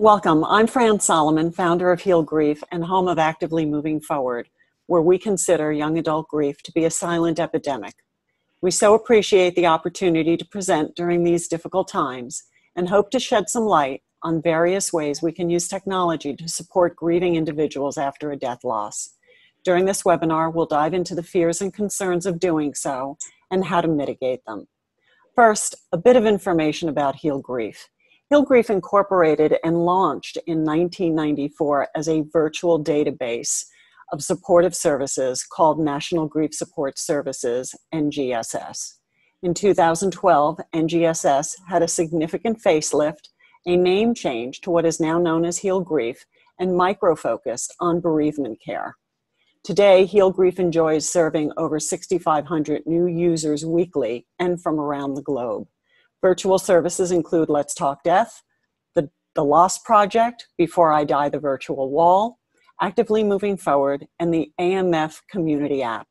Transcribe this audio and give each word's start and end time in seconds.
Welcome. 0.00 0.46
I'm 0.46 0.66
Fran 0.66 0.98
Solomon, 0.98 1.52
founder 1.52 1.92
of 1.92 2.00
Heal 2.00 2.22
Grief 2.22 2.64
and 2.72 2.82
home 2.82 3.06
of 3.06 3.18
Actively 3.18 3.66
Moving 3.66 4.00
Forward, 4.00 4.48
where 4.86 5.02
we 5.02 5.18
consider 5.18 5.70
young 5.70 5.98
adult 5.98 6.26
grief 6.28 6.62
to 6.62 6.72
be 6.72 6.86
a 6.86 6.90
silent 6.90 7.38
epidemic. 7.38 7.92
We 8.62 8.70
so 8.70 8.94
appreciate 8.94 9.56
the 9.56 9.66
opportunity 9.66 10.38
to 10.38 10.44
present 10.46 10.96
during 10.96 11.22
these 11.22 11.48
difficult 11.48 11.86
times 11.86 12.44
and 12.74 12.88
hope 12.88 13.10
to 13.10 13.20
shed 13.20 13.50
some 13.50 13.64
light 13.64 14.02
on 14.22 14.40
various 14.40 14.90
ways 14.90 15.20
we 15.20 15.32
can 15.32 15.50
use 15.50 15.68
technology 15.68 16.34
to 16.34 16.48
support 16.48 16.96
grieving 16.96 17.36
individuals 17.36 17.98
after 17.98 18.32
a 18.32 18.38
death 18.38 18.64
loss. 18.64 19.10
During 19.64 19.84
this 19.84 20.04
webinar, 20.04 20.50
we'll 20.50 20.64
dive 20.64 20.94
into 20.94 21.14
the 21.14 21.22
fears 21.22 21.60
and 21.60 21.74
concerns 21.74 22.24
of 22.24 22.40
doing 22.40 22.72
so 22.72 23.18
and 23.50 23.66
how 23.66 23.82
to 23.82 23.88
mitigate 23.88 24.46
them. 24.46 24.66
First, 25.34 25.74
a 25.92 25.98
bit 25.98 26.16
of 26.16 26.24
information 26.24 26.88
about 26.88 27.16
Heal 27.16 27.40
Grief. 27.40 27.90
Heal 28.30 28.42
Grief 28.42 28.70
Incorporated 28.70 29.56
and 29.64 29.84
launched 29.84 30.38
in 30.46 30.58
1994 30.64 31.88
as 31.96 32.08
a 32.08 32.22
virtual 32.32 32.80
database 32.80 33.64
of 34.12 34.22
supportive 34.22 34.72
services 34.72 35.42
called 35.42 35.80
National 35.80 36.28
Grief 36.28 36.54
Support 36.54 36.96
Services, 36.96 37.74
NGSS. 37.92 38.98
In 39.42 39.52
2012, 39.52 40.60
NGSS 40.72 41.56
had 41.68 41.82
a 41.82 41.88
significant 41.88 42.62
facelift, 42.62 43.30
a 43.66 43.76
name 43.76 44.14
change 44.14 44.60
to 44.60 44.70
what 44.70 44.86
is 44.86 45.00
now 45.00 45.18
known 45.18 45.44
as 45.44 45.58
Heal 45.58 45.80
Grief, 45.80 46.24
and 46.56 46.76
micro 46.76 47.16
focused 47.16 47.74
on 47.80 47.98
bereavement 47.98 48.60
care. 48.64 48.94
Today, 49.64 50.04
Heal 50.04 50.30
Grief 50.30 50.60
enjoys 50.60 51.10
serving 51.10 51.50
over 51.56 51.80
6,500 51.80 52.86
new 52.86 53.08
users 53.08 53.66
weekly 53.66 54.28
and 54.38 54.62
from 54.62 54.78
around 54.78 55.14
the 55.14 55.22
globe. 55.22 55.66
Virtual 56.22 56.58
services 56.58 57.12
include 57.12 57.48
Let's 57.48 57.72
Talk 57.72 58.02
Death, 58.02 58.42
the, 58.94 59.08
the 59.34 59.44
Lost 59.44 59.84
Project, 59.84 60.48
Before 60.58 60.92
I 60.92 61.04
Die, 61.04 61.30
the 61.30 61.38
Virtual 61.38 61.90
Wall, 61.90 62.38
Actively 62.80 63.24
Moving 63.24 63.56
Forward, 63.56 64.06
and 64.18 64.32
the 64.32 64.52
AMF 64.60 65.22
Community 65.30 65.82
app. 65.82 66.08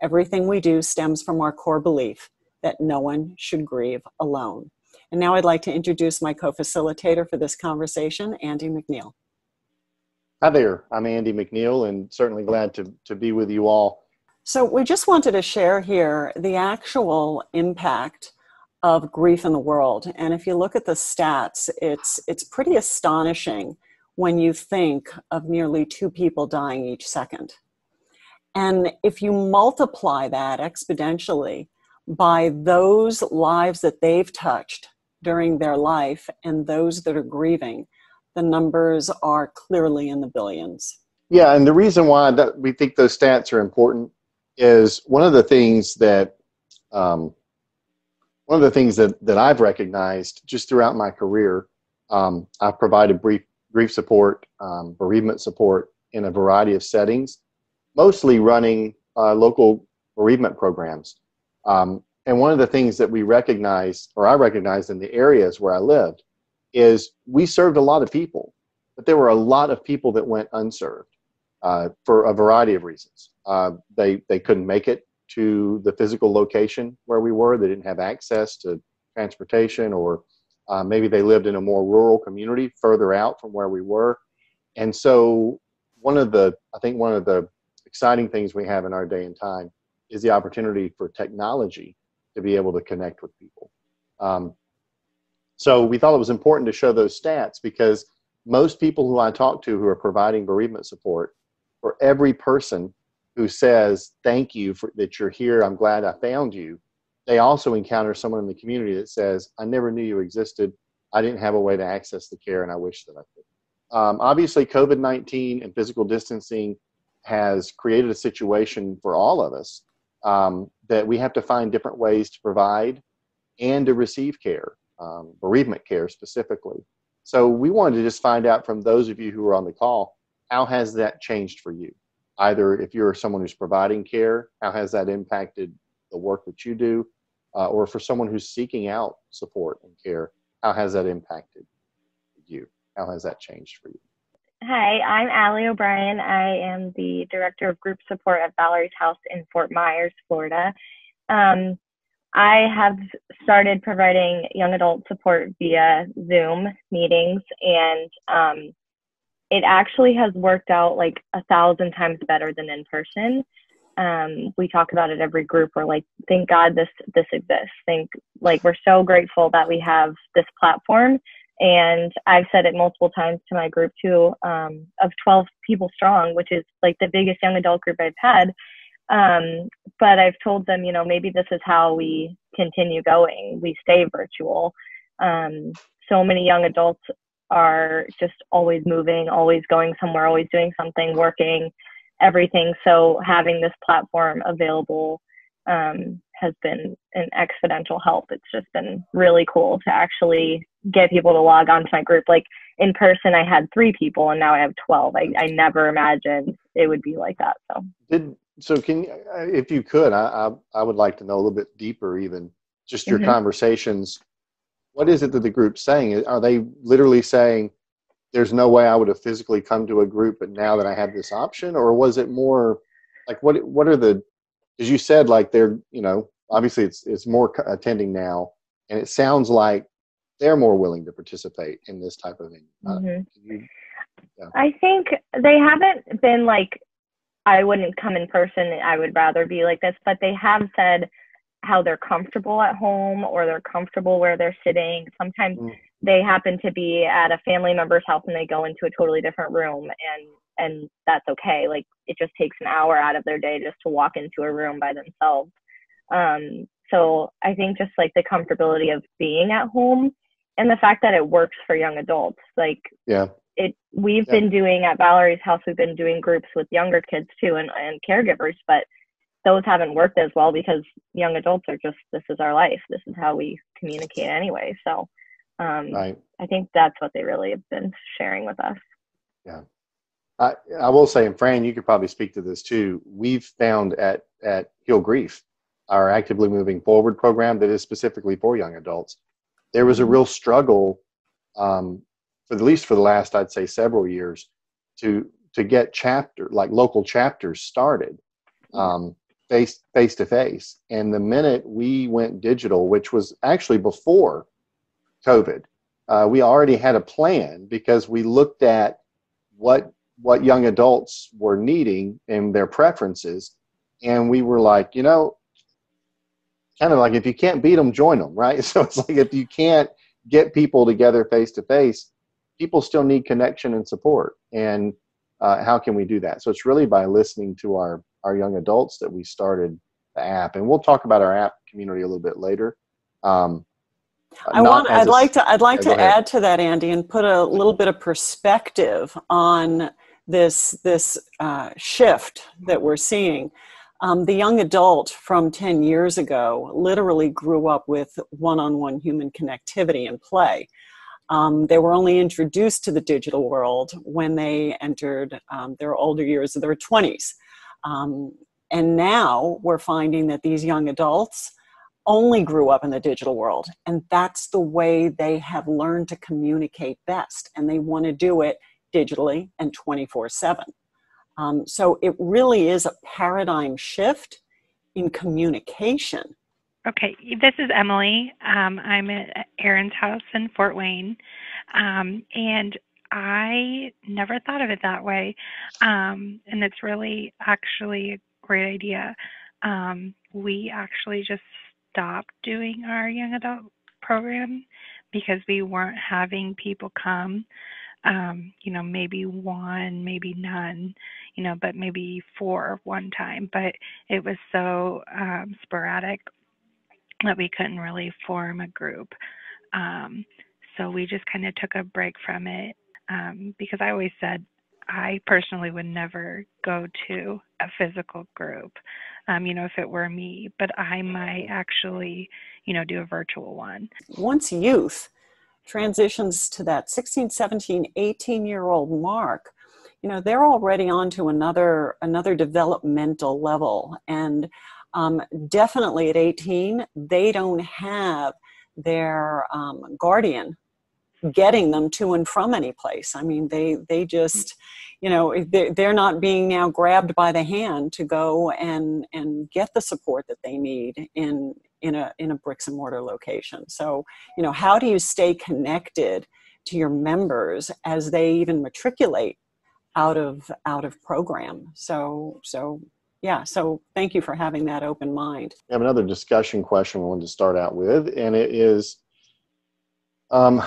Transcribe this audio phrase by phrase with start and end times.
[0.00, 2.30] Everything we do stems from our core belief
[2.62, 4.70] that no one should grieve alone.
[5.10, 9.12] And now I'd like to introduce my co facilitator for this conversation, Andy McNeil.
[10.40, 14.04] Hi there, I'm Andy McNeil, and certainly glad to, to be with you all.
[14.44, 18.32] So, we just wanted to share here the actual impact
[18.82, 20.10] of grief in the world.
[20.14, 23.76] And if you look at the stats, it's, it's pretty astonishing
[24.14, 27.54] when you think of nearly two people dying each second.
[28.54, 31.68] And if you multiply that exponentially
[32.06, 34.88] by those lives that they've touched
[35.22, 37.86] during their life and those that are grieving,
[38.34, 40.98] the numbers are clearly in the billions.
[41.30, 44.10] Yeah, and the reason why that we think those stats are important
[44.56, 46.36] is one of the things that
[46.92, 47.34] um,
[48.48, 51.66] one of the things that, that I've recognized just throughout my career,
[52.08, 53.42] um, I've provided brief,
[53.74, 57.40] grief support, um, bereavement support in a variety of settings,
[57.94, 61.16] mostly running uh, local bereavement programs.
[61.66, 65.60] Um, and one of the things that we recognize, or I recognized in the areas
[65.60, 66.22] where I lived,
[66.72, 68.54] is we served a lot of people,
[68.96, 71.14] but there were a lot of people that went unserved
[71.62, 73.28] uh, for a variety of reasons.
[73.44, 77.56] Uh, they, they couldn't make it to the physical location where we were.
[77.56, 78.80] They didn't have access to
[79.16, 80.22] transportation, or
[80.68, 84.18] uh, maybe they lived in a more rural community further out from where we were.
[84.76, 85.60] And so,
[86.00, 87.48] one of the, I think, one of the
[87.86, 89.70] exciting things we have in our day and time
[90.10, 91.96] is the opportunity for technology
[92.36, 93.70] to be able to connect with people.
[94.20, 94.54] Um,
[95.56, 98.06] so, we thought it was important to show those stats because
[98.46, 101.34] most people who I talk to who are providing bereavement support,
[101.80, 102.92] for every person
[103.38, 105.62] who says, Thank you for that you're here.
[105.62, 106.80] I'm glad I found you.
[107.28, 110.72] They also encounter someone in the community that says, I never knew you existed.
[111.12, 113.96] I didn't have a way to access the care, and I wish that I could.
[113.96, 116.76] Um, obviously, COVID 19 and physical distancing
[117.24, 119.82] has created a situation for all of us
[120.24, 123.00] um, that we have to find different ways to provide
[123.60, 126.84] and to receive care, um, bereavement care specifically.
[127.22, 129.72] So, we wanted to just find out from those of you who are on the
[129.72, 130.16] call
[130.50, 131.94] how has that changed for you?
[132.38, 135.72] Either if you're someone who's providing care, how has that impacted
[136.10, 137.06] the work that you do?
[137.54, 140.30] Uh, or for someone who's seeking out support and care,
[140.62, 141.66] how has that impacted
[142.46, 142.66] you?
[142.96, 143.98] How has that changed for you?
[144.62, 146.20] Hi, I'm Allie O'Brien.
[146.20, 150.74] I am the Director of Group Support at Valerie's House in Fort Myers, Florida.
[151.28, 151.78] Um,
[152.34, 152.98] I have
[153.42, 158.72] started providing young adult support via Zoom meetings, and um,
[159.50, 163.44] it actually has worked out like a thousand times better than in person.
[163.96, 165.70] Um, we talk about it every group.
[165.74, 167.70] We're like, thank God this this exists.
[167.86, 168.10] Think
[168.40, 171.18] like we're so grateful that we have this platform.
[171.60, 176.34] And I've said it multiple times to my group too, um, of 12 people strong,
[176.36, 178.52] which is like the biggest young adult group I've had.
[179.10, 183.58] Um, but I've told them, you know, maybe this is how we continue going.
[183.60, 184.72] We stay virtual.
[185.20, 185.72] Um,
[186.08, 187.02] so many young adults
[187.50, 191.70] are just always moving, always going somewhere, always doing something, working,
[192.20, 192.74] everything.
[192.84, 195.20] So having this platform available
[195.68, 198.26] um, has been an exponential help.
[198.30, 202.24] It's just been really cool to actually get people to log on to my group.
[202.28, 202.44] Like
[202.78, 205.14] in person, I had three people, and now I have twelve.
[205.16, 207.56] I, I never imagined it would be like that.
[207.72, 208.80] So did so.
[208.80, 212.18] Can if you could, I, I I would like to know a little bit deeper,
[212.18, 212.50] even
[212.86, 213.30] just your mm-hmm.
[213.30, 214.20] conversations
[214.98, 216.26] what is it that the group's saying?
[216.26, 217.70] Are they literally saying,
[218.32, 220.94] there's no way I would have physically come to a group, but now that I
[220.94, 221.76] have this option?
[221.76, 222.80] Or was it more
[223.28, 224.20] like, what, what are the,
[224.80, 228.50] as you said, like they're, you know, obviously it's, it's more attending now.
[228.90, 229.86] And it sounds like
[230.40, 232.66] they're more willing to participate in this type of thing.
[232.84, 233.26] Uh, Mhm.
[233.44, 233.66] you-
[234.36, 234.46] Yeah.
[234.56, 235.06] I think
[235.44, 236.76] they haven't been like,
[237.46, 238.72] I wouldn't come in person.
[238.82, 241.08] I would rather be like this, but they have said
[241.68, 245.06] how they're comfortable at home or they're comfortable where they're sitting.
[245.20, 245.74] Sometimes Mm.
[246.02, 249.20] they happen to be at a family member's house and they go into a totally
[249.20, 250.22] different room and
[250.60, 251.68] and that's okay.
[251.68, 254.52] Like it just takes an hour out of their day just to walk into a
[254.52, 255.52] room by themselves.
[256.10, 260.10] Um, so I think just like the comfortability of being at home
[260.56, 262.42] and the fact that it works for young adults.
[262.56, 263.26] Like yeah,
[263.56, 264.34] it we've Yeah.
[264.36, 268.00] been doing at Valerie's house, we've been doing groups with younger kids too and, and
[268.08, 268.84] caregivers, but
[269.48, 270.82] those haven't worked as well because
[271.14, 272.80] young adults are just this is our life.
[272.90, 274.76] This is how we communicate anyway.
[274.86, 275.08] So
[275.58, 276.18] um, right.
[276.38, 278.76] I think that's what they really have been sharing with us.
[280.38, 283.02] I, I will say, and Fran, you could probably speak to this too.
[283.06, 285.42] We've found at at Heal Grief,
[285.88, 289.16] our actively moving forward program that is specifically for young adults,
[289.72, 291.00] there was a real struggle,
[291.56, 292.02] um,
[292.46, 294.48] for at least for the last I'd say several years,
[295.00, 298.18] to to get chapter like local chapters started,
[298.74, 299.16] um,
[299.48, 300.78] face face to face.
[300.90, 304.46] And the minute we went digital, which was actually before
[305.26, 305.64] COVID,
[306.08, 308.98] uh, we already had a plan because we looked at
[309.56, 313.56] what what young adults were needing and their preferences.
[314.02, 315.36] And we were like you know
[316.80, 318.64] kind of like if you can't beat them join them right?
[318.64, 319.90] So it's like if you can't
[320.28, 322.10] get people together face to face
[322.58, 324.34] people still need connection and support.
[324.52, 324.92] And
[325.40, 326.42] uh, how can we do that?
[326.42, 329.78] So it's really by listening to our our young adults that we started
[330.14, 332.76] the app and we'll talk about our app community a little bit later
[333.22, 333.64] um,
[334.52, 334.90] I want.
[334.90, 335.48] I'd a- like to.
[335.48, 336.18] I'd like to ahead.
[336.18, 339.90] add to that, Andy, and put a little bit of perspective on
[340.26, 343.50] this this uh, shift that we're seeing.
[344.00, 350.08] Um, the young adult from ten years ago literally grew up with one-on-one human connectivity
[350.08, 350.68] and play.
[351.30, 356.22] Um, they were only introduced to the digital world when they entered um, their older
[356.22, 357.34] years of their twenties,
[357.84, 358.32] um,
[358.70, 361.52] and now we're finding that these young adults
[362.06, 366.16] only grew up in the digital world and that's the way they have learned to
[366.16, 368.56] communicate best and they want to do it
[368.94, 370.64] digitally and 24 7
[371.38, 374.40] um, so it really is a paradigm shift
[374.94, 376.34] in communication.
[376.86, 378.32] Okay, this is Emily.
[378.44, 381.16] Um, I'm at Erin's house in Fort Wayne,
[381.74, 382.76] um, and
[383.10, 385.34] I never thought of it that way.
[385.80, 389.14] Um, and it's really actually a great idea.
[389.62, 391.42] Um, we actually just
[391.90, 393.72] stopped doing our young adult
[394.02, 394.64] program
[395.12, 397.44] because we weren't having people come.
[398.04, 400.94] Um, you know, maybe one, maybe none,
[401.34, 403.50] you know, but maybe four one time.
[403.52, 403.74] But
[404.08, 406.20] it was so um, sporadic
[407.24, 409.12] that we couldn't really form a group.
[409.72, 410.24] Um,
[410.76, 412.76] so we just kind of took a break from it
[413.08, 414.44] um, because I always said
[414.88, 418.72] I personally would never go to a physical group,
[419.28, 422.30] um, you know, if it were me, but I might actually,
[422.64, 423.88] you know, do a virtual one.
[424.16, 425.10] once youth
[425.66, 429.50] transitions to that 16 17 18 year old mark
[430.00, 434.48] you know they're already on to another another developmental level and
[434.94, 438.32] um, definitely at 18 they don't have
[438.78, 440.56] their um, guardian
[441.32, 443.14] getting them to and from any place.
[443.14, 444.54] I mean they they just
[445.00, 449.70] you know they're, not being now grabbed by the hand to go and and get
[449.74, 453.68] the support that they need in in a in a bricks and mortar location.
[453.68, 454.04] So
[454.36, 456.26] you know how do you stay connected
[456.66, 459.38] to your members as they even matriculate
[459.96, 461.72] out of out of program?
[461.74, 462.80] So so
[463.22, 465.54] yeah so thank you for having that open mind.
[465.70, 468.98] I have another discussion question we wanted to start out with, and it is
[470.30, 470.62] um,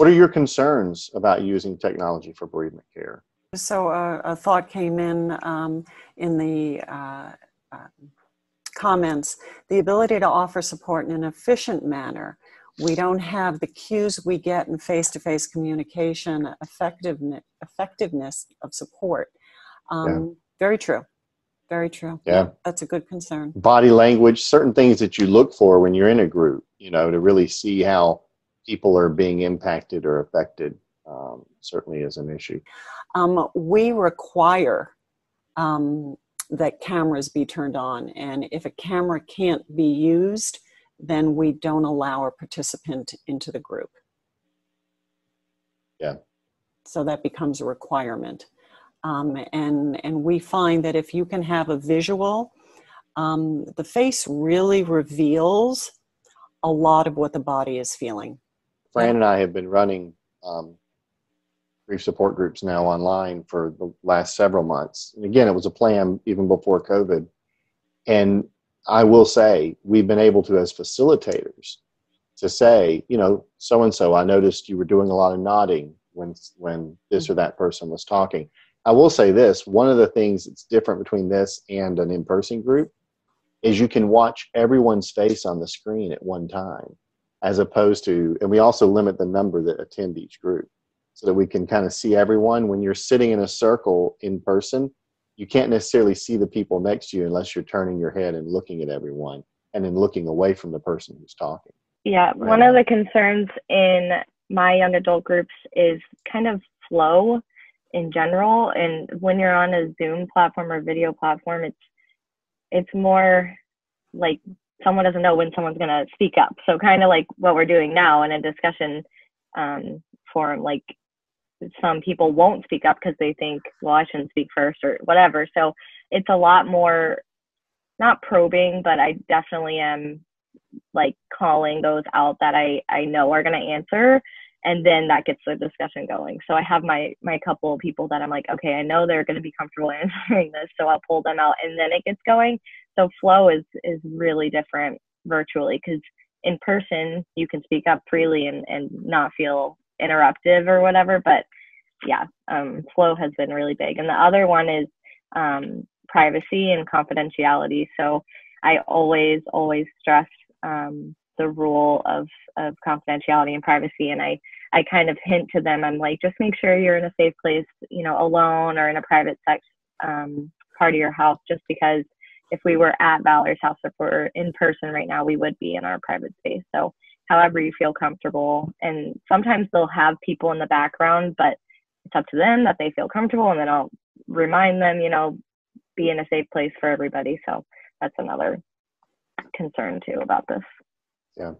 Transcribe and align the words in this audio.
what 0.00 0.08
are 0.08 0.14
your 0.14 0.28
concerns 0.28 1.10
about 1.14 1.42
using 1.42 1.76
technology 1.76 2.32
for 2.32 2.46
bereavement 2.46 2.86
care? 2.94 3.22
so 3.54 3.88
uh, 3.88 4.22
a 4.24 4.34
thought 4.34 4.66
came 4.68 4.98
in 4.98 5.36
um, 5.42 5.84
in 6.16 6.38
the 6.38 6.80
uh, 6.88 7.32
uh, 7.70 7.88
comments. 8.74 9.36
The 9.68 9.80
ability 9.80 10.18
to 10.20 10.26
offer 10.26 10.62
support 10.62 11.06
in 11.06 11.12
an 11.12 11.24
efficient 11.24 11.84
manner. 11.84 12.38
We 12.82 12.94
don't 12.94 13.18
have 13.18 13.60
the 13.60 13.66
cues 13.66 14.24
we 14.24 14.38
get 14.38 14.68
in 14.68 14.78
face-to-face 14.78 15.48
communication 15.48 16.48
effectiveness 16.62 17.42
effectiveness 17.62 18.46
of 18.62 18.72
support. 18.72 19.28
Um, 19.90 20.36
very 20.58 20.78
true. 20.78 21.02
Very 21.68 21.90
true. 21.90 22.20
Yeah. 22.24 22.48
that's 22.64 22.80
a 22.80 22.86
good 22.86 23.06
concern. 23.06 23.52
Body 23.54 23.90
language, 23.90 24.42
certain 24.42 24.72
things 24.72 24.98
that 25.00 25.18
you 25.18 25.26
look 25.26 25.52
for 25.52 25.78
when 25.78 25.92
you're 25.92 26.08
in 26.08 26.20
a 26.20 26.26
group, 26.26 26.64
you 26.78 26.90
know, 26.90 27.10
to 27.10 27.20
really 27.20 27.48
see 27.48 27.82
how 27.82 28.22
people 28.66 28.96
are 28.96 29.08
being 29.08 29.40
impacted 29.40 30.04
or 30.06 30.20
affected, 30.20 30.78
um, 31.06 31.44
certainly 31.60 32.00
is 32.02 32.16
an 32.16 32.30
issue. 32.30 32.60
um, 33.14 33.48
we 33.54 33.92
require 33.92 34.94
um, 35.56 36.16
that 36.50 36.80
cameras 36.80 37.28
be 37.28 37.44
turned 37.46 37.76
on 37.76 38.08
and 38.10 38.46
if 38.52 38.64
a 38.66 38.70
camera 38.70 39.20
can't 39.20 39.64
be 39.76 39.84
used 39.84 40.58
then 40.98 41.34
we 41.34 41.52
don't 41.52 41.84
allow 41.84 42.24
a 42.26 42.30
participant 42.30 43.14
into 43.26 43.50
the 43.52 43.58
group 43.60 43.90
Yeah. 46.00 46.16
so 46.86 47.04
that 47.04 47.22
becomes 47.22 47.60
a 47.60 47.64
requirement 47.64 48.46
um, 49.04 49.36
and 49.52 50.04
and 50.04 50.22
we 50.22 50.38
find 50.38 50.84
that 50.84 50.96
if 50.96 51.14
you 51.14 51.24
can 51.24 51.42
have 51.42 51.68
a 51.68 51.76
visual 51.76 52.52
um, 53.16 53.64
the 53.76 53.84
face 53.84 54.26
really 54.28 54.82
reveals 54.82 55.92
a 56.62 56.70
lot 56.70 57.06
of 57.06 57.16
what 57.16 57.32
the 57.32 57.40
body 57.40 57.78
is 57.78 57.94
feeling 57.94 58.38
Fran 58.92 59.16
and 59.16 59.24
I 59.24 59.38
have 59.38 59.52
been 59.52 59.68
running 59.68 60.12
um, 60.44 60.74
grief 61.86 62.02
support 62.02 62.36
groups 62.36 62.62
now 62.62 62.84
online 62.84 63.44
for 63.44 63.74
the 63.78 63.92
last 64.02 64.36
several 64.36 64.64
months. 64.64 65.12
And 65.16 65.24
again, 65.24 65.48
it 65.48 65.54
was 65.54 65.66
a 65.66 65.70
plan 65.70 66.20
even 66.26 66.48
before 66.48 66.82
COVID. 66.82 67.26
And 68.06 68.48
I 68.86 69.04
will 69.04 69.24
say, 69.24 69.76
we've 69.84 70.06
been 70.06 70.18
able 70.18 70.42
to, 70.44 70.58
as 70.58 70.72
facilitators, 70.72 71.76
to 72.38 72.48
say, 72.48 73.04
you 73.08 73.18
know, 73.18 73.44
so 73.58 73.82
and 73.82 73.94
so, 73.94 74.14
I 74.14 74.24
noticed 74.24 74.68
you 74.68 74.76
were 74.76 74.84
doing 74.84 75.10
a 75.10 75.14
lot 75.14 75.34
of 75.34 75.40
nodding 75.40 75.94
when 76.12 76.34
when 76.56 76.96
this 77.10 77.28
or 77.28 77.34
that 77.34 77.58
person 77.58 77.88
was 77.88 78.04
talking. 78.04 78.48
I 78.86 78.92
will 78.92 79.10
say 79.10 79.30
this: 79.30 79.66
one 79.66 79.88
of 79.88 79.98
the 79.98 80.06
things 80.08 80.46
that's 80.46 80.64
different 80.64 81.02
between 81.02 81.28
this 81.28 81.60
and 81.68 81.98
an 81.98 82.10
in-person 82.10 82.62
group 82.62 82.92
is 83.62 83.78
you 83.78 83.88
can 83.88 84.08
watch 84.08 84.48
everyone's 84.54 85.10
face 85.10 85.44
on 85.44 85.60
the 85.60 85.68
screen 85.68 86.12
at 86.12 86.22
one 86.22 86.48
time, 86.48 86.96
as 87.42 87.58
opposed 87.58 88.04
to, 88.04 88.36
and 88.40 88.50
we 88.50 88.58
also 88.58 88.86
limit 88.86 89.18
the 89.18 89.26
number 89.26 89.62
that 89.62 89.80
attend 89.80 90.18
each 90.18 90.40
group 90.40 90.68
so 91.14 91.26
that 91.26 91.34
we 91.34 91.46
can 91.46 91.66
kind 91.66 91.86
of 91.86 91.92
see 91.92 92.14
everyone. 92.14 92.68
When 92.68 92.82
you're 92.82 92.94
sitting 92.94 93.30
in 93.30 93.40
a 93.40 93.48
circle 93.48 94.16
in 94.20 94.40
person, 94.40 94.90
you 95.36 95.46
can't 95.46 95.70
necessarily 95.70 96.14
see 96.14 96.36
the 96.36 96.46
people 96.46 96.80
next 96.80 97.10
to 97.10 97.16
you 97.16 97.26
unless 97.26 97.54
you're 97.54 97.64
turning 97.64 97.98
your 97.98 98.10
head 98.10 98.34
and 98.34 98.46
looking 98.46 98.82
at 98.82 98.90
everyone 98.90 99.42
and 99.72 99.84
then 99.84 99.94
looking 99.94 100.28
away 100.28 100.54
from 100.54 100.72
the 100.72 100.78
person 100.78 101.16
who's 101.18 101.34
talking. 101.34 101.72
Yeah, 102.04 102.32
right. 102.36 102.36
one 102.36 102.62
of 102.62 102.74
the 102.74 102.84
concerns 102.84 103.48
in 103.68 104.10
my 104.50 104.74
young 104.74 104.94
adult 104.94 105.24
groups 105.24 105.54
is 105.74 106.00
kind 106.30 106.46
of 106.46 106.60
flow 106.88 107.40
in 107.92 108.12
general. 108.12 108.70
And 108.70 109.08
when 109.20 109.38
you're 109.38 109.54
on 109.54 109.74
a 109.74 109.92
Zoom 110.00 110.26
platform 110.32 110.72
or 110.72 110.80
video 110.80 111.12
platform, 111.12 111.64
it's 111.64 111.76
it's 112.72 112.94
more 112.94 113.54
like 114.12 114.40
someone 114.84 115.04
doesn't 115.04 115.22
know 115.22 115.36
when 115.36 115.50
someone's 115.54 115.78
gonna 115.78 116.04
speak 116.14 116.34
up. 116.40 116.54
So 116.66 116.78
kind 116.78 117.02
of 117.02 117.08
like 117.08 117.26
what 117.36 117.54
we're 117.54 117.64
doing 117.66 117.94
now 117.94 118.22
in 118.22 118.32
a 118.32 118.40
discussion 118.40 119.02
um, 119.56 120.02
forum, 120.32 120.62
like 120.62 120.84
some 121.80 122.00
people 122.00 122.32
won't 122.32 122.64
speak 122.64 122.84
up 122.84 122.98
because 123.00 123.16
they 123.20 123.34
think, 123.38 123.62
well, 123.82 123.94
I 123.94 124.04
shouldn't 124.10 124.30
speak 124.30 124.48
first 124.54 124.80
or 124.82 124.98
whatever. 125.04 125.46
So 125.56 125.74
it's 126.10 126.28
a 126.30 126.36
lot 126.36 126.66
more 126.66 127.18
not 127.98 128.22
probing, 128.22 128.82
but 128.82 128.98
I 128.98 129.16
definitely 129.28 129.78
am 129.78 130.24
like 130.94 131.16
calling 131.36 131.82
those 131.82 132.04
out 132.14 132.36
that 132.40 132.54
I 132.54 132.82
I 132.88 133.04
know 133.04 133.32
are 133.32 133.42
going 133.42 133.60
to 133.60 133.72
answer 133.72 134.22
and 134.64 134.84
then 134.84 135.08
that 135.08 135.24
gets 135.24 135.40
the 135.46 135.56
discussion 135.56 136.06
going. 136.06 136.38
So 136.46 136.54
I 136.54 136.62
have 136.62 136.82
my 136.84 137.14
my 137.22 137.38
couple 137.44 137.72
of 137.72 137.80
people 137.80 138.08
that 138.08 138.22
I'm 138.22 138.30
like, 138.30 138.46
okay, 138.52 138.74
I 138.74 138.82
know 138.82 139.06
they're 139.06 139.24
going 139.24 139.36
to 139.36 139.42
be 139.42 139.54
comfortable 139.58 139.90
answering 140.30 140.52
this, 140.52 140.68
so 140.78 140.88
I'll 140.88 141.00
pull 141.08 141.22
them 141.22 141.38
out 141.38 141.54
and 141.62 141.78
then 141.78 141.92
it 141.92 142.04
gets 142.04 142.20
going. 142.26 142.58
So 142.98 143.08
flow 143.20 143.48
is 143.48 143.64
is 143.84 144.00
really 144.04 144.50
different 144.50 144.98
virtually 145.26 145.80
because 145.84 146.00
in 146.44 146.58
person 146.62 147.24
you 147.36 147.46
can 147.48 147.62
speak 147.64 147.84
up 147.88 148.02
freely 148.08 148.46
and 148.46 148.64
and 148.68 148.90
not 148.92 149.32
feel 149.36 149.76
interruptive 150.00 150.66
or 150.66 150.80
whatever, 150.80 151.20
but 151.24 151.44
yeah, 152.06 152.24
um, 152.50 152.82
flow 152.94 153.14
has 153.14 153.30
been 153.36 153.50
really 153.52 153.74
big. 153.74 153.98
And 153.98 154.08
the 154.08 154.14
other 154.14 154.46
one 154.46 154.68
is 154.68 154.86
um, 155.36 155.86
privacy 156.08 156.72
and 156.72 156.88
confidentiality. 156.88 157.86
So 157.98 158.24
I 158.64 158.78
always 158.88 159.42
always 159.52 159.86
stress 160.00 160.26
um, 160.62 161.14
the 161.40 161.48
rule 161.48 162.02
of 162.04 162.28
of 162.58 162.76
confidentiality 162.86 163.54
and 163.54 163.62
privacy 163.62 164.10
and 164.10 164.20
i 164.20 164.38
i 164.74 164.84
kind 164.90 165.08
of 165.08 165.16
hint 165.24 165.48
to 165.54 165.60
them 165.62 165.82
i'm 165.84 165.96
like 165.96 166.18
just 166.20 166.34
make 166.38 166.54
sure 166.60 166.78
you're 166.78 166.98
in 166.98 167.06
a 167.06 167.14
safe 167.18 167.32
place 167.40 167.64
you 167.90 168.04
know 168.04 168.20
alone 168.22 168.76
or 168.78 168.90
in 168.90 168.98
a 168.98 169.02
private 169.02 169.38
sex 169.48 169.62
um, 170.06 170.50
part 170.78 170.94
of 170.94 170.98
your 170.98 171.12
house 171.12 171.38
just 171.48 171.62
because 171.68 172.04
if 172.50 172.60
we 172.64 172.76
were 172.76 172.94
at 173.00 173.22
Valerie's 173.22 173.58
house 173.60 173.78
if 173.84 173.92
we're 173.98 174.30
in 174.34 174.52
person 174.52 174.90
right 174.90 175.08
now 175.08 175.24
we 175.24 175.36
would 175.36 175.58
be 175.58 175.74
in 175.74 175.84
our 175.84 175.98
private 176.02 176.34
space 176.38 176.62
so 176.74 176.92
however 177.28 177.60
you 177.60 177.72
feel 177.78 177.92
comfortable 177.92 178.72
and 178.82 179.18
sometimes 179.30 179.68
they'll 179.72 179.86
have 179.86 180.16
people 180.24 180.52
in 180.52 180.58
the 180.58 180.66
background 180.66 181.34
but 181.38 181.56
it's 182.04 182.14
up 182.14 182.26
to 182.26 182.36
them 182.36 182.64
that 182.64 182.76
they 182.78 182.90
feel 182.92 183.08
comfortable 183.08 183.50
and 183.50 183.60
then 183.60 183.68
i'll 183.68 183.90
remind 184.28 184.80
them 184.80 185.00
you 185.00 185.10
know 185.10 185.38
be 185.96 186.10
in 186.10 186.20
a 186.20 186.26
safe 186.30 186.46
place 186.52 186.72
for 186.80 186.88
everybody 186.88 187.40
so 187.46 187.64
that's 188.00 188.14
another 188.18 188.60
concern 189.54 190.00
too 190.06 190.18
about 190.20 190.44
this 190.48 190.62
yeah. 191.36 191.52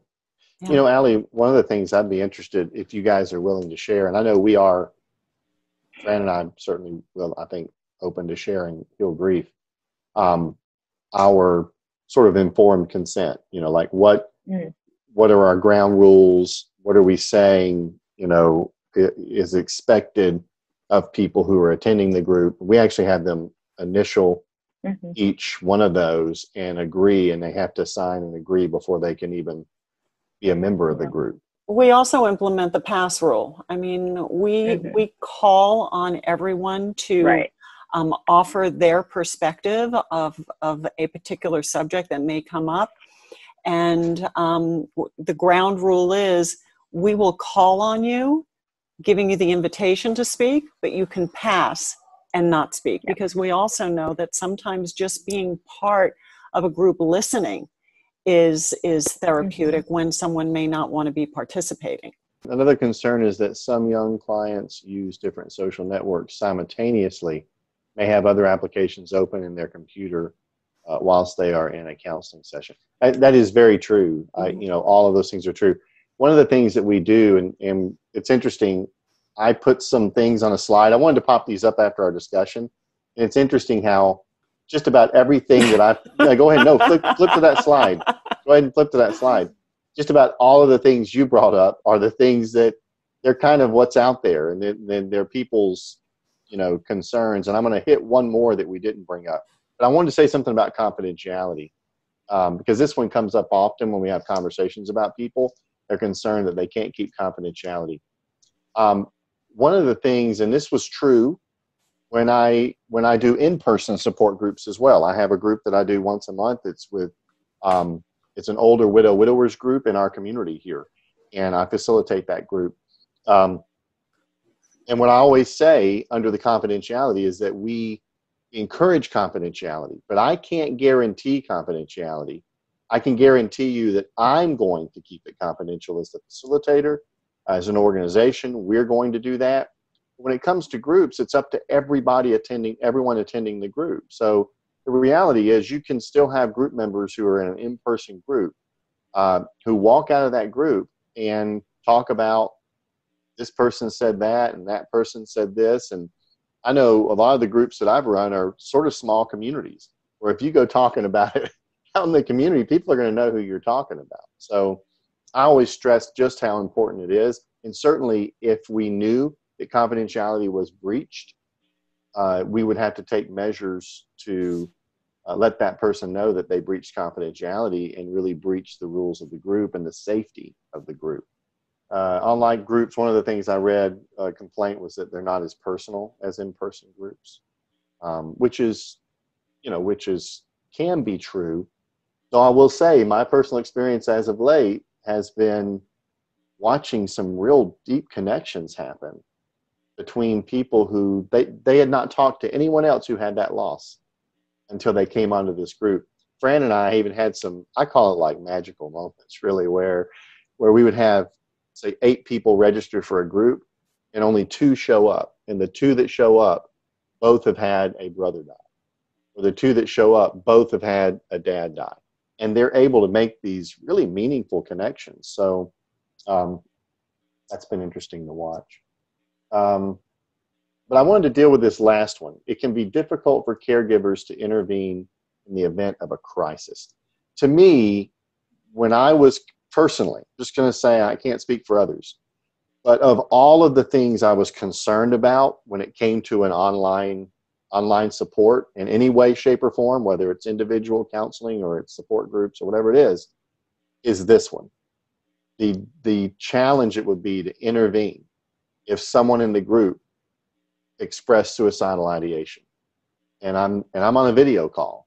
yeah. 0.60 0.68
You 0.68 0.76
know, 0.76 0.86
Allie, 0.86 1.24
one 1.30 1.48
of 1.48 1.54
the 1.54 1.62
things 1.62 1.92
I'd 1.92 2.10
be 2.10 2.20
interested 2.20 2.70
if 2.74 2.92
you 2.92 3.02
guys 3.02 3.32
are 3.32 3.40
willing 3.40 3.70
to 3.70 3.76
share, 3.76 4.08
and 4.08 4.16
I 4.16 4.22
know 4.22 4.38
we 4.38 4.56
are, 4.56 4.92
Fran 6.02 6.22
and 6.22 6.30
I 6.30 6.46
certainly 6.58 7.02
will, 7.14 7.34
I 7.38 7.44
think, 7.46 7.70
open 8.00 8.28
to 8.28 8.36
sharing 8.36 8.84
Heal 8.98 9.12
Grief, 9.12 9.46
um, 10.16 10.56
our 11.16 11.70
sort 12.06 12.28
of 12.28 12.36
informed 12.36 12.90
consent, 12.90 13.40
you 13.50 13.60
know, 13.60 13.70
like 13.70 13.92
what, 13.92 14.32
mm. 14.48 14.72
what 15.12 15.30
are 15.30 15.44
our 15.46 15.56
ground 15.56 15.98
rules? 15.98 16.66
What 16.82 16.96
are 16.96 17.02
we 17.02 17.16
saying, 17.16 17.94
you 18.16 18.26
know, 18.26 18.72
is 18.94 19.54
expected 19.54 20.42
of 20.88 21.12
people 21.12 21.44
who 21.44 21.58
are 21.58 21.72
attending 21.72 22.10
the 22.10 22.22
group? 22.22 22.56
We 22.60 22.78
actually 22.78 23.06
have 23.06 23.24
them 23.24 23.50
initial 23.78 24.44
mm-hmm. 24.84 25.12
each 25.14 25.60
one 25.62 25.80
of 25.80 25.94
those 25.94 26.46
and 26.54 26.78
agree, 26.78 27.30
and 27.30 27.42
they 27.42 27.52
have 27.52 27.74
to 27.74 27.86
sign 27.86 28.22
and 28.22 28.36
agree 28.36 28.66
before 28.66 29.00
they 29.00 29.14
can 29.14 29.32
even 29.32 29.64
be 30.40 30.50
a 30.50 30.56
member 30.56 30.90
of 30.90 30.98
the 30.98 31.06
group. 31.06 31.40
We 31.68 31.92
also 31.92 32.26
implement 32.26 32.72
the 32.72 32.80
pass 32.80 33.22
rule. 33.22 33.64
I 33.68 33.76
mean, 33.76 34.26
we 34.28 34.52
mm-hmm. 34.52 34.92
we 34.92 35.12
call 35.20 35.88
on 35.92 36.20
everyone 36.24 36.94
to 36.94 37.24
right. 37.24 37.52
Um, 37.92 38.14
offer 38.28 38.70
their 38.70 39.02
perspective 39.02 39.94
of 40.10 40.40
of 40.62 40.86
a 40.98 41.06
particular 41.08 41.62
subject 41.62 42.10
that 42.10 42.22
may 42.22 42.40
come 42.40 42.68
up, 42.68 42.92
and 43.64 44.28
um, 44.36 44.86
the 45.18 45.34
ground 45.34 45.80
rule 45.80 46.12
is 46.12 46.58
we 46.92 47.14
will 47.14 47.32
call 47.32 47.80
on 47.80 48.02
you, 48.04 48.46
giving 49.02 49.30
you 49.30 49.36
the 49.36 49.50
invitation 49.50 50.14
to 50.14 50.24
speak, 50.24 50.64
but 50.82 50.92
you 50.92 51.06
can 51.06 51.28
pass 51.28 51.96
and 52.34 52.48
not 52.48 52.74
speak 52.74 53.00
yeah. 53.04 53.12
because 53.12 53.34
we 53.34 53.50
also 53.50 53.88
know 53.88 54.14
that 54.14 54.34
sometimes 54.34 54.92
just 54.92 55.26
being 55.26 55.58
part 55.80 56.14
of 56.54 56.64
a 56.64 56.70
group 56.70 56.96
listening 57.00 57.68
is 58.26 58.74
is 58.84 59.06
therapeutic 59.06 59.84
mm-hmm. 59.86 59.94
when 59.94 60.12
someone 60.12 60.52
may 60.52 60.66
not 60.66 60.90
want 60.90 61.06
to 61.06 61.12
be 61.12 61.26
participating 61.26 62.12
another 62.48 62.76
concern 62.76 63.24
is 63.24 63.38
that 63.38 63.56
some 63.56 63.88
young 63.88 64.18
clients 64.18 64.82
use 64.84 65.18
different 65.18 65.52
social 65.52 65.84
networks 65.84 66.38
simultaneously 66.38 67.46
may 68.00 68.06
have 68.06 68.26
other 68.26 68.46
applications 68.46 69.12
open 69.12 69.44
in 69.44 69.54
their 69.54 69.68
computer 69.68 70.34
uh, 70.88 70.98
whilst 71.00 71.36
they 71.36 71.52
are 71.52 71.70
in 71.70 71.88
a 71.88 71.94
counseling 71.94 72.42
session 72.42 72.74
I, 73.00 73.10
that 73.12 73.34
is 73.34 73.50
very 73.50 73.78
true 73.78 74.26
mm-hmm. 74.36 74.42
I, 74.42 74.48
you 74.60 74.68
know 74.68 74.80
all 74.80 75.06
of 75.06 75.14
those 75.14 75.30
things 75.30 75.46
are 75.46 75.52
true 75.52 75.76
one 76.16 76.30
of 76.30 76.36
the 76.36 76.44
things 76.44 76.74
that 76.74 76.82
we 76.82 77.00
do 77.00 77.38
and, 77.38 77.54
and 77.60 77.96
it's 78.14 78.30
interesting 78.30 78.86
I 79.40 79.54
put 79.54 79.82
some 79.82 80.10
things 80.10 80.42
on 80.42 80.52
a 80.52 80.58
slide. 80.58 80.92
I 80.92 80.96
wanted 80.96 81.16
to 81.16 81.26
pop 81.26 81.46
these 81.46 81.64
up 81.64 81.76
after 81.78 82.02
our 82.02 82.12
discussion. 82.12 82.70
And 83.16 83.24
it's 83.24 83.36
interesting 83.36 83.82
how 83.82 84.22
just 84.68 84.86
about 84.86 85.14
everything 85.14 85.62
that 85.72 85.80
I 85.80 85.98
yeah, 86.24 86.34
go 86.34 86.50
ahead. 86.50 86.64
No, 86.64 86.78
flip, 86.78 87.02
flip 87.16 87.32
to 87.32 87.40
that 87.40 87.64
slide. 87.64 88.02
Go 88.46 88.52
ahead 88.52 88.64
and 88.64 88.74
flip 88.74 88.90
to 88.92 88.98
that 88.98 89.14
slide. 89.14 89.50
Just 89.96 90.10
about 90.10 90.34
all 90.38 90.62
of 90.62 90.68
the 90.68 90.78
things 90.78 91.14
you 91.14 91.26
brought 91.26 91.54
up 91.54 91.80
are 91.84 91.98
the 91.98 92.10
things 92.10 92.52
that 92.52 92.74
they're 93.22 93.34
kind 93.34 93.60
of 93.60 93.70
what's 93.70 93.96
out 93.96 94.22
there, 94.22 94.50
and 94.50 94.62
then, 94.62 94.86
then 94.86 95.10
they're 95.10 95.24
people's 95.26 95.98
you 96.50 96.58
know 96.58 96.78
concerns. 96.78 97.48
And 97.48 97.56
I'm 97.56 97.64
going 97.64 97.78
to 97.78 97.90
hit 97.90 98.02
one 98.02 98.28
more 98.30 98.54
that 98.56 98.68
we 98.68 98.78
didn't 98.78 99.06
bring 99.06 99.28
up, 99.28 99.44
but 99.78 99.86
I 99.86 99.88
wanted 99.88 100.06
to 100.06 100.12
say 100.12 100.26
something 100.26 100.52
about 100.52 100.76
confidentiality 100.76 101.72
um, 102.28 102.56
because 102.56 102.78
this 102.78 102.96
one 102.96 103.08
comes 103.08 103.34
up 103.34 103.48
often 103.50 103.90
when 103.90 104.00
we 104.00 104.08
have 104.08 104.24
conversations 104.24 104.90
about 104.90 105.16
people. 105.16 105.52
They're 105.88 105.98
concerned 105.98 106.46
that 106.46 106.56
they 106.56 106.66
can't 106.66 106.94
keep 106.94 107.12
confidentiality. 107.18 108.00
Um, 108.76 109.06
one 109.52 109.74
of 109.74 109.86
the 109.86 109.96
things, 109.96 110.40
and 110.40 110.52
this 110.52 110.70
was 110.70 110.86
true 110.86 111.40
when 112.10 112.28
I 112.28 112.74
when 112.88 113.04
I 113.04 113.16
do 113.16 113.34
in-person 113.34 113.98
support 113.98 114.38
groups 114.38 114.68
as 114.68 114.78
well. 114.78 115.04
I 115.04 115.16
have 115.16 115.32
a 115.32 115.36
group 115.36 115.60
that 115.64 115.74
I 115.74 115.82
do 115.82 116.02
once 116.02 116.28
a 116.28 116.32
month. 116.32 116.60
It's 116.64 116.88
with 116.92 117.12
um, 117.62 118.04
it's 118.36 118.48
an 118.48 118.56
older 118.56 118.86
widow 118.86 119.14
widowers 119.14 119.56
group 119.56 119.86
in 119.86 119.96
our 119.96 120.08
community 120.08 120.60
here, 120.62 120.86
and 121.32 121.54
I 121.54 121.66
facilitate 121.66 122.26
that 122.28 122.46
group. 122.46 122.76
Um, 123.26 123.64
and 124.90 124.98
what 124.98 125.08
I 125.08 125.14
always 125.14 125.48
say 125.48 126.04
under 126.10 126.32
the 126.32 126.38
confidentiality 126.38 127.22
is 127.22 127.38
that 127.38 127.54
we 127.54 128.02
encourage 128.50 129.10
confidentiality, 129.10 130.00
but 130.08 130.18
I 130.18 130.34
can't 130.34 130.76
guarantee 130.76 131.46
confidentiality. 131.48 132.42
I 132.90 132.98
can 132.98 133.14
guarantee 133.14 133.68
you 133.68 133.92
that 133.92 134.06
I'm 134.18 134.56
going 134.56 134.88
to 134.92 135.00
keep 135.00 135.22
it 135.26 135.36
confidential 135.40 136.00
as 136.00 136.10
the 136.10 136.18
facilitator 136.28 136.98
as 137.48 137.68
an 137.68 137.76
organization, 137.76 138.64
we're 138.64 138.84
going 138.84 139.12
to 139.12 139.20
do 139.20 139.38
that. 139.38 139.68
When 140.16 140.34
it 140.34 140.42
comes 140.42 140.66
to 140.68 140.78
groups, 140.78 141.20
it's 141.20 141.36
up 141.36 141.52
to 141.52 141.60
everybody 141.70 142.34
attending, 142.34 142.76
everyone 142.82 143.18
attending 143.18 143.60
the 143.60 143.68
group. 143.68 144.04
So 144.08 144.50
the 144.86 144.92
reality 144.92 145.50
is, 145.50 145.70
you 145.70 145.80
can 145.80 146.00
still 146.00 146.28
have 146.28 146.52
group 146.52 146.72
members 146.72 147.14
who 147.14 147.24
are 147.26 147.42
in 147.42 147.52
an 147.52 147.58
in-person 147.60 148.24
group 148.26 148.54
uh, 149.14 149.42
who 149.64 149.76
walk 149.76 150.10
out 150.10 150.26
of 150.26 150.32
that 150.32 150.50
group 150.50 150.88
and 151.16 151.62
talk 151.84 152.10
about 152.10 152.50
this 153.40 153.50
person 153.50 153.90
said 153.90 154.20
that 154.20 154.54
and 154.54 154.68
that 154.68 154.90
person 154.92 155.26
said 155.26 155.56
this. 155.56 155.92
And 155.92 156.10
I 156.62 156.72
know 156.74 157.10
a 157.10 157.14
lot 157.14 157.34
of 157.34 157.40
the 157.40 157.46
groups 157.46 157.78
that 157.78 157.88
I've 157.88 158.04
run 158.04 158.34
are 158.34 158.54
sort 158.58 158.86
of 158.86 158.94
small 158.94 159.24
communities 159.24 159.88
where 160.18 160.32
if 160.32 160.42
you 160.42 160.52
go 160.52 160.66
talking 160.66 161.06
about 161.06 161.34
it 161.34 161.50
out 161.94 162.06
in 162.06 162.12
the 162.12 162.22
community, 162.22 162.64
people 162.64 162.92
are 162.92 162.96
going 162.96 163.08
to 163.08 163.14
know 163.14 163.30
who 163.30 163.40
you're 163.40 163.58
talking 163.58 163.98
about. 163.98 164.28
So 164.36 164.82
I 165.32 165.44
always 165.44 165.70
stress 165.70 166.12
just 166.14 166.38
how 166.38 166.60
important 166.60 167.10
it 167.10 167.16
is. 167.16 167.40
And 167.64 167.74
certainly, 167.74 168.34
if 168.42 168.60
we 168.68 168.90
knew 168.90 169.34
that 169.58 169.72
confidentiality 169.72 170.48
was 170.50 170.70
breached, 170.70 171.34
uh, 172.14 172.44
we 172.46 172.62
would 172.62 172.76
have 172.76 172.94
to 172.94 173.02
take 173.02 173.30
measures 173.30 174.06
to 174.24 174.70
uh, 175.26 175.36
let 175.36 175.58
that 175.60 175.78
person 175.78 176.12
know 176.12 176.32
that 176.32 176.48
they 176.48 176.60
breached 176.60 176.96
confidentiality 176.96 177.98
and 177.98 178.14
really 178.14 178.34
breached 178.34 178.80
the 178.80 178.86
rules 178.86 179.22
of 179.22 179.30
the 179.30 179.36
group 179.36 179.74
and 179.74 179.86
the 179.86 179.92
safety 179.92 180.54
of 180.74 180.84
the 180.86 180.94
group. 180.94 181.24
Uh, 181.90 182.20
online 182.22 182.62
groups, 182.62 182.96
one 182.96 183.08
of 183.08 183.14
the 183.14 183.22
things 183.22 183.48
I 183.48 183.56
read 183.56 183.98
a 184.16 184.30
complaint 184.30 184.80
was 184.80 184.94
that 184.94 185.10
they're 185.10 185.22
not 185.22 185.42
as 185.42 185.54
personal 185.54 186.14
as 186.22 186.38
in-person 186.38 186.88
groups, 186.96 187.40
um, 188.00 188.34
which 188.36 188.60
is, 188.60 188.98
you 189.62 189.70
know, 189.70 189.80
which 189.80 190.06
is 190.06 190.42
can 190.72 191.02
be 191.02 191.18
true. 191.18 191.66
Though 192.30 192.42
I 192.42 192.48
will 192.48 192.68
say, 192.68 193.02
my 193.02 193.24
personal 193.24 193.58
experience 193.58 194.08
as 194.08 194.28
of 194.28 194.38
late 194.38 194.84
has 195.04 195.30
been 195.30 195.80
watching 196.58 197.08
some 197.08 197.36
real 197.36 197.76
deep 197.84 198.08
connections 198.08 198.76
happen 198.76 199.20
between 199.96 200.42
people 200.42 200.86
who 200.86 201.26
they, 201.32 201.46
they 201.64 201.78
had 201.78 201.90
not 201.90 202.10
talked 202.10 202.40
to 202.42 202.54
anyone 202.54 202.84
else 202.84 203.06
who 203.06 203.16
had 203.16 203.34
that 203.36 203.54
loss 203.54 203.98
until 204.68 204.92
they 204.92 205.06
came 205.06 205.32
onto 205.32 205.54
this 205.54 205.74
group. 205.74 206.06
Fran 206.38 206.62
and 206.62 206.72
I 206.72 206.94
even 206.94 207.12
had 207.12 207.34
some, 207.34 207.66
I 207.76 207.84
call 207.84 208.12
it 208.12 208.18
like 208.18 208.40
magical 208.40 208.90
moments, 208.90 209.42
really, 209.42 209.66
where 209.66 210.08
where 210.56 210.72
we 210.72 210.84
would 210.84 210.94
have 210.94 211.28
say 211.80 211.96
eight 212.02 212.24
people 212.24 212.56
register 212.56 213.02
for 213.02 213.20
a 213.20 213.28
group 213.28 213.64
and 214.14 214.24
only 214.24 214.44
two 214.44 214.74
show 214.74 215.08
up. 215.08 215.36
And 215.48 215.60
the 215.60 215.66
two 215.66 215.94
that 215.96 216.08
show 216.08 216.38
up, 216.38 216.70
both 217.20 217.44
have 217.44 217.58
had 217.58 217.94
a 217.98 218.08
brother 218.10 218.42
die. 218.42 218.52
Or 219.34 219.42
the 219.42 219.52
two 219.52 219.74
that 219.74 219.88
show 219.88 220.14
up, 220.14 220.44
both 220.44 220.70
have 220.70 220.82
had 220.82 221.20
a 221.30 221.38
dad 221.38 221.74
die. 221.74 221.96
And 222.38 222.56
they're 222.56 222.74
able 222.74 223.06
to 223.06 223.12
make 223.12 223.40
these 223.42 223.76
really 223.82 224.06
meaningful 224.06 224.62
connections. 224.62 225.28
So 225.28 225.72
um, 226.26 226.60
that's 227.50 227.66
been 227.66 227.82
interesting 227.82 228.26
to 228.26 228.32
watch. 228.32 228.80
Um, 229.52 229.98
but 230.88 230.96
I 230.96 231.02
wanted 231.02 231.28
to 231.28 231.40
deal 231.40 231.50
with 231.50 231.60
this 231.60 231.78
last 231.78 232.20
one. 232.20 232.34
It 232.46 232.58
can 232.58 232.74
be 232.74 232.84
difficult 232.84 233.44
for 233.44 233.56
caregivers 233.56 234.26
to 234.26 234.38
intervene 234.38 235.06
in 235.46 235.54
the 235.54 235.62
event 235.62 235.96
of 236.00 236.12
a 236.12 236.16
crisis. 236.16 236.94
To 237.36 237.48
me, 237.48 238.10
when 238.72 238.92
I 238.92 239.12
was 239.12 239.40
personally, 239.72 240.22
just 240.38 240.56
going 240.56 240.68
to 240.68 240.72
say 240.72 241.00
I 241.00 241.16
can't 241.16 241.40
speak 241.40 241.64
for 241.66 241.78
others, 241.78 242.18
but 242.84 243.00
of 243.00 243.20
all 243.30 243.64
of 243.64 243.74
the 243.74 243.84
things 243.84 244.22
I 244.22 244.32
was 244.32 244.50
concerned 244.50 245.14
about 245.14 245.58
when 245.64 245.80
it 245.80 245.94
came 245.94 246.22
to 246.22 246.44
an 246.44 246.52
online 246.52 247.28
online 247.72 248.10
support 248.10 248.66
in 248.74 248.88
any 248.88 249.10
way, 249.10 249.32
shape, 249.32 249.62
or 249.62 249.70
form, 249.70 250.02
whether 250.02 250.30
it's 250.32 250.46
individual 250.46 251.08
counseling 251.12 251.62
or 251.62 251.78
it's 251.78 251.94
support 251.94 252.30
groups 252.30 252.60
or 252.60 252.66
whatever 252.66 252.92
it 252.92 252.98
is, 252.98 253.28
is 254.02 254.26
this 254.26 254.50
one. 254.50 254.68
The 255.58 255.76
the 256.02 256.32
challenge 256.38 256.96
it 256.96 257.04
would 257.04 257.22
be 257.22 257.42
to 257.42 257.64
intervene 257.64 258.24
if 258.86 258.98
someone 258.98 259.40
in 259.40 259.52
the 259.52 259.60
group 259.60 260.00
expressed 260.98 261.54
suicidal 261.56 262.06
ideation. 262.08 262.62
And 263.42 263.56
I'm 263.56 263.84
and 263.94 264.04
I'm 264.04 264.16
on 264.16 264.30
a 264.30 264.32
video 264.32 264.68
call. 264.68 265.06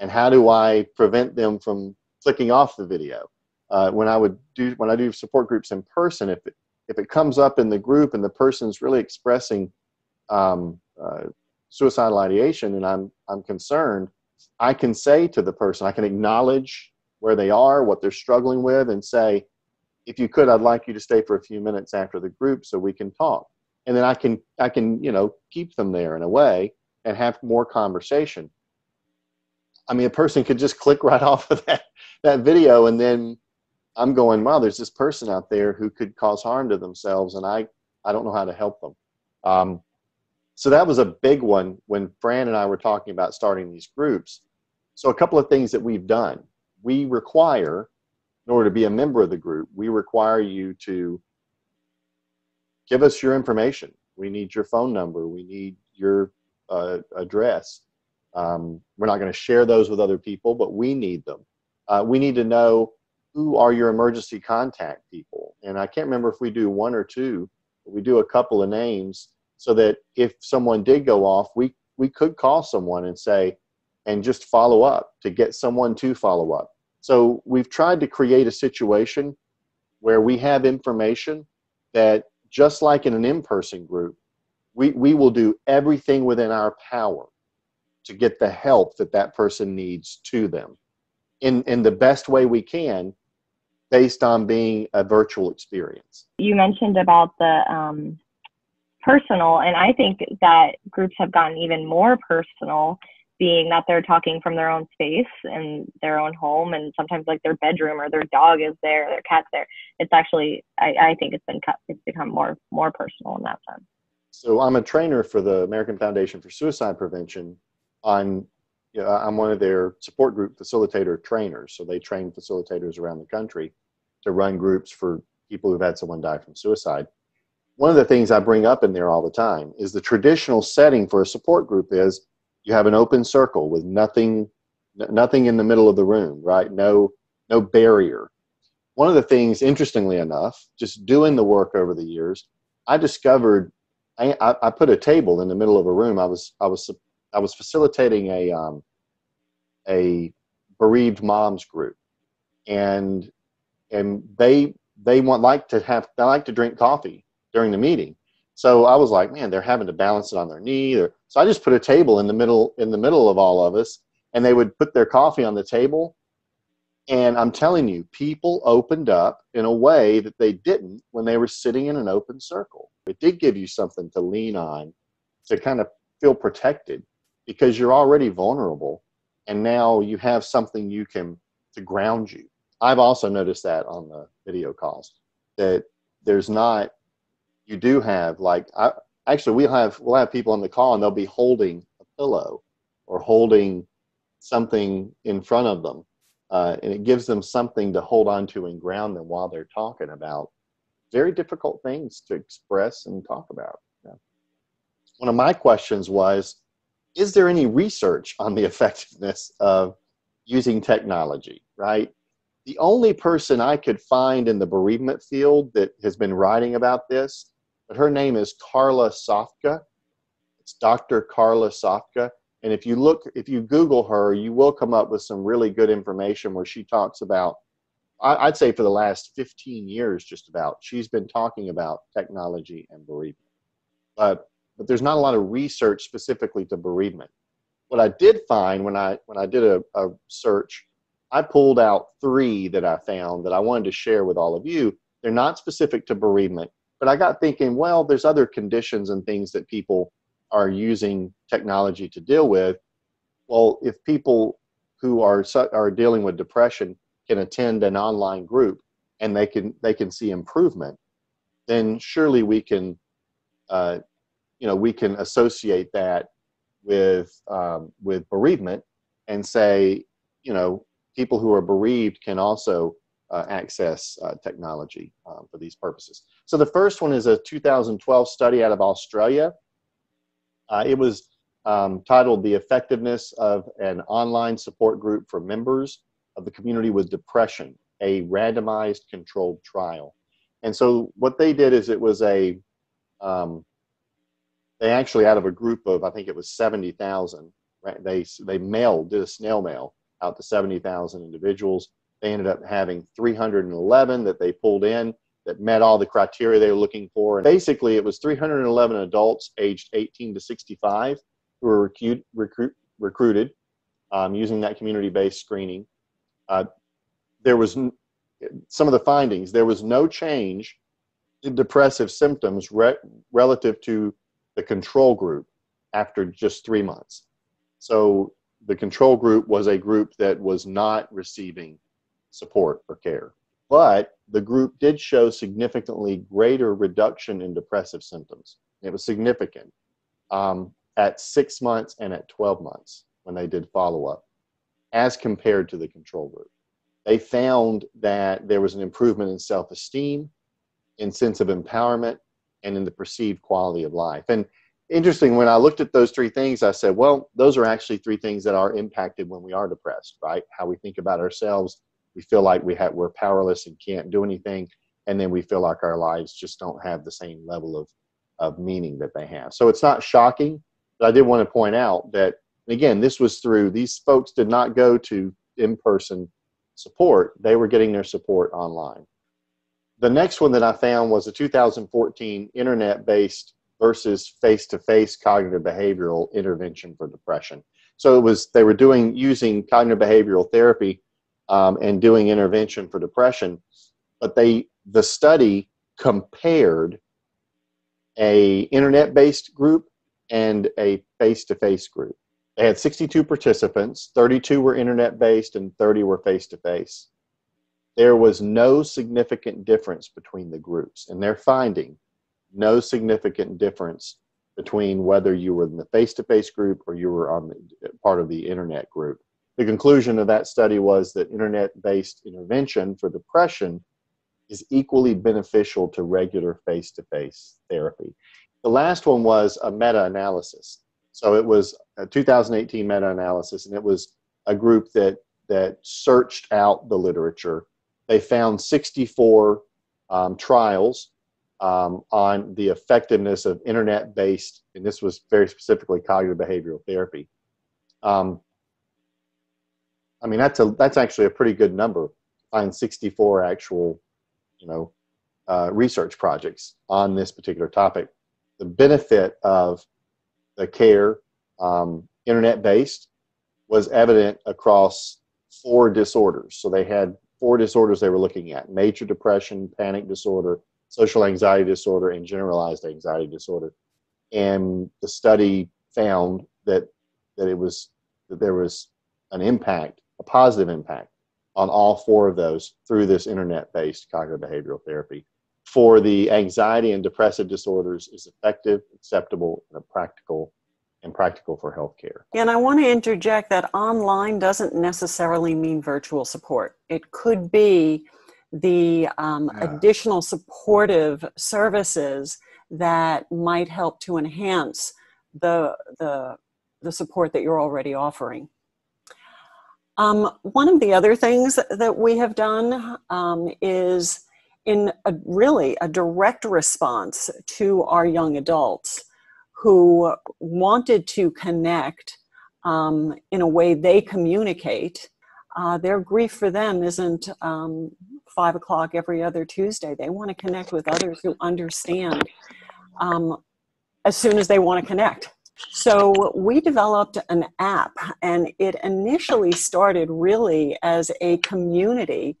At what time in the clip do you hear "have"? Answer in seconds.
27.16-27.42, 80.38-80.64, 101.18-101.32, 132.74-132.86, 155.80-156.08, 180.16-180.44, 188.00-188.38, 189.74-189.98, 190.14-190.30, 362.74-362.94, 366.84-367.04, 369.26-369.52, 512.18-512.34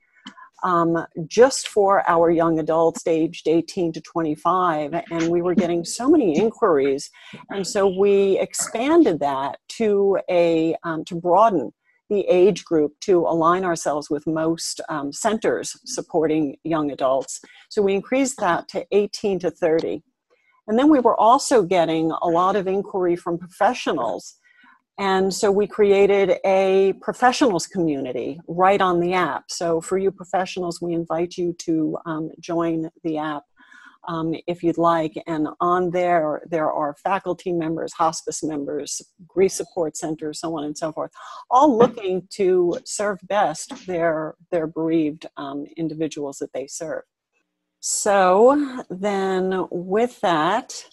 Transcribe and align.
um, 0.62 1.06
just 1.26 1.68
for 1.68 2.08
our 2.08 2.30
young 2.30 2.58
adults 2.58 3.06
aged 3.06 3.48
18 3.48 3.92
to 3.92 4.00
25. 4.00 4.94
And 5.10 5.28
we 5.30 5.42
were 5.42 5.54
getting 5.54 5.84
so 5.84 6.08
many 6.08 6.36
inquiries. 6.36 7.10
And 7.50 7.66
so 7.66 7.88
we 7.88 8.38
expanded 8.38 9.20
that 9.20 9.58
to, 9.76 10.18
a, 10.30 10.76
um, 10.82 11.04
to 11.06 11.14
broaden 11.14 11.72
the 12.10 12.26
age 12.28 12.64
group 12.64 12.92
to 13.00 13.20
align 13.20 13.64
ourselves 13.64 14.10
with 14.10 14.26
most 14.26 14.80
um, 14.88 15.12
centers 15.12 15.76
supporting 15.84 16.56
young 16.64 16.90
adults. 16.90 17.40
So 17.68 17.82
we 17.82 17.94
increased 17.94 18.38
that 18.40 18.68
to 18.68 18.84
18 18.90 19.38
to 19.40 19.50
30. 19.50 20.02
And 20.66 20.78
then 20.78 20.90
we 20.90 21.00
were 21.00 21.18
also 21.18 21.62
getting 21.62 22.10
a 22.10 22.26
lot 22.26 22.56
of 22.56 22.66
inquiry 22.66 23.16
from 23.16 23.38
professionals. 23.38 24.36
And 25.00 25.32
so 25.32 25.50
we 25.50 25.66
created 25.66 26.36
a 26.44 26.92
professionals 27.00 27.66
community 27.66 28.38
right 28.46 28.82
on 28.82 29.00
the 29.00 29.14
app. 29.14 29.44
So 29.50 29.80
for 29.80 29.96
you 29.96 30.10
professionals, 30.10 30.82
we 30.82 30.92
invite 30.92 31.38
you 31.38 31.54
to 31.60 31.96
um, 32.04 32.30
join 32.38 32.90
the 33.02 33.16
app 33.16 33.44
um, 34.08 34.34
if 34.46 34.62
you'd 34.62 34.76
like. 34.76 35.14
And 35.26 35.48
on 35.58 35.90
there, 35.90 36.42
there 36.50 36.70
are 36.70 36.94
faculty 37.02 37.50
members, 37.50 37.94
hospice 37.94 38.42
members, 38.42 39.00
grief 39.26 39.52
support 39.52 39.96
centers, 39.96 40.38
so 40.38 40.54
on 40.58 40.64
and 40.64 40.76
so 40.76 40.92
forth, 40.92 41.12
all 41.50 41.78
looking 41.78 42.28
to 42.32 42.78
serve 42.84 43.20
best 43.22 43.86
their, 43.86 44.34
their 44.50 44.66
bereaved 44.66 45.24
um, 45.38 45.64
individuals 45.78 46.36
that 46.40 46.52
they 46.52 46.66
serve. 46.66 47.04
So 47.80 48.84
then, 48.90 49.66
with 49.70 50.20
that, 50.20 50.84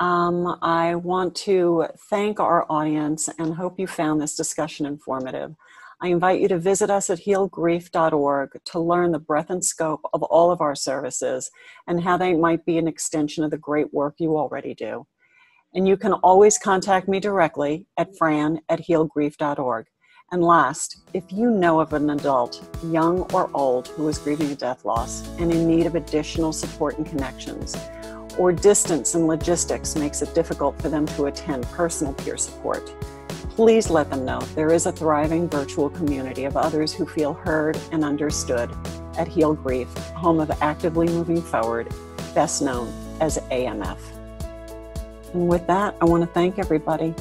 um, 0.00 0.58
I 0.62 0.94
want 0.94 1.34
to 1.36 1.86
thank 2.08 2.40
our 2.40 2.66
audience 2.70 3.28
and 3.38 3.54
hope 3.54 3.78
you 3.78 3.86
found 3.86 4.20
this 4.20 4.34
discussion 4.34 4.86
informative. 4.86 5.54
I 6.00 6.08
invite 6.08 6.40
you 6.40 6.48
to 6.48 6.58
visit 6.58 6.88
us 6.88 7.10
at 7.10 7.20
healgrief.org 7.20 8.60
to 8.64 8.80
learn 8.80 9.12
the 9.12 9.18
breadth 9.18 9.50
and 9.50 9.62
scope 9.62 10.00
of 10.14 10.22
all 10.22 10.50
of 10.50 10.62
our 10.62 10.74
services 10.74 11.50
and 11.86 12.02
how 12.02 12.16
they 12.16 12.32
might 12.32 12.64
be 12.64 12.78
an 12.78 12.88
extension 12.88 13.44
of 13.44 13.50
the 13.50 13.58
great 13.58 13.92
work 13.92 14.14
you 14.18 14.38
already 14.38 14.74
do. 14.74 15.06
And 15.74 15.86
you 15.86 15.98
can 15.98 16.14
always 16.14 16.56
contact 16.56 17.06
me 17.06 17.20
directly 17.20 17.86
at 17.98 18.16
fran 18.16 18.60
at 18.70 18.80
healgrief.org. 18.80 19.86
And 20.32 20.42
last, 20.42 21.02
if 21.12 21.24
you 21.30 21.50
know 21.50 21.80
of 21.80 21.92
an 21.92 22.08
adult, 22.08 22.66
young 22.84 23.20
or 23.34 23.50
old, 23.52 23.88
who 23.88 24.08
is 24.08 24.16
grieving 24.16 24.50
a 24.50 24.54
death 24.54 24.86
loss 24.86 25.28
and 25.38 25.52
in 25.52 25.66
need 25.66 25.84
of 25.84 25.96
additional 25.96 26.54
support 26.54 26.96
and 26.96 27.06
connections, 27.06 27.76
or 28.40 28.52
distance 28.52 29.14
and 29.14 29.26
logistics 29.26 29.94
makes 29.96 30.22
it 30.22 30.34
difficult 30.34 30.80
for 30.80 30.88
them 30.88 31.04
to 31.04 31.26
attend 31.26 31.62
personal 31.72 32.14
peer 32.14 32.38
support, 32.38 32.90
please 33.50 33.90
let 33.90 34.08
them 34.08 34.24
know 34.24 34.40
there 34.54 34.72
is 34.72 34.86
a 34.86 34.92
thriving 34.92 35.46
virtual 35.46 35.90
community 35.90 36.44
of 36.44 36.56
others 36.56 36.90
who 36.90 37.04
feel 37.04 37.34
heard 37.34 37.78
and 37.92 38.02
understood 38.02 38.74
at 39.18 39.28
Heal 39.28 39.52
Grief, 39.52 39.94
home 40.14 40.40
of 40.40 40.50
Actively 40.62 41.06
Moving 41.08 41.42
Forward, 41.42 41.92
best 42.34 42.62
known 42.62 42.90
as 43.20 43.36
AMF. 43.50 43.98
And 45.34 45.46
with 45.46 45.66
that, 45.66 45.94
I 46.00 46.06
want 46.06 46.22
to 46.22 46.26
thank 46.28 46.58
everybody. 46.58 47.14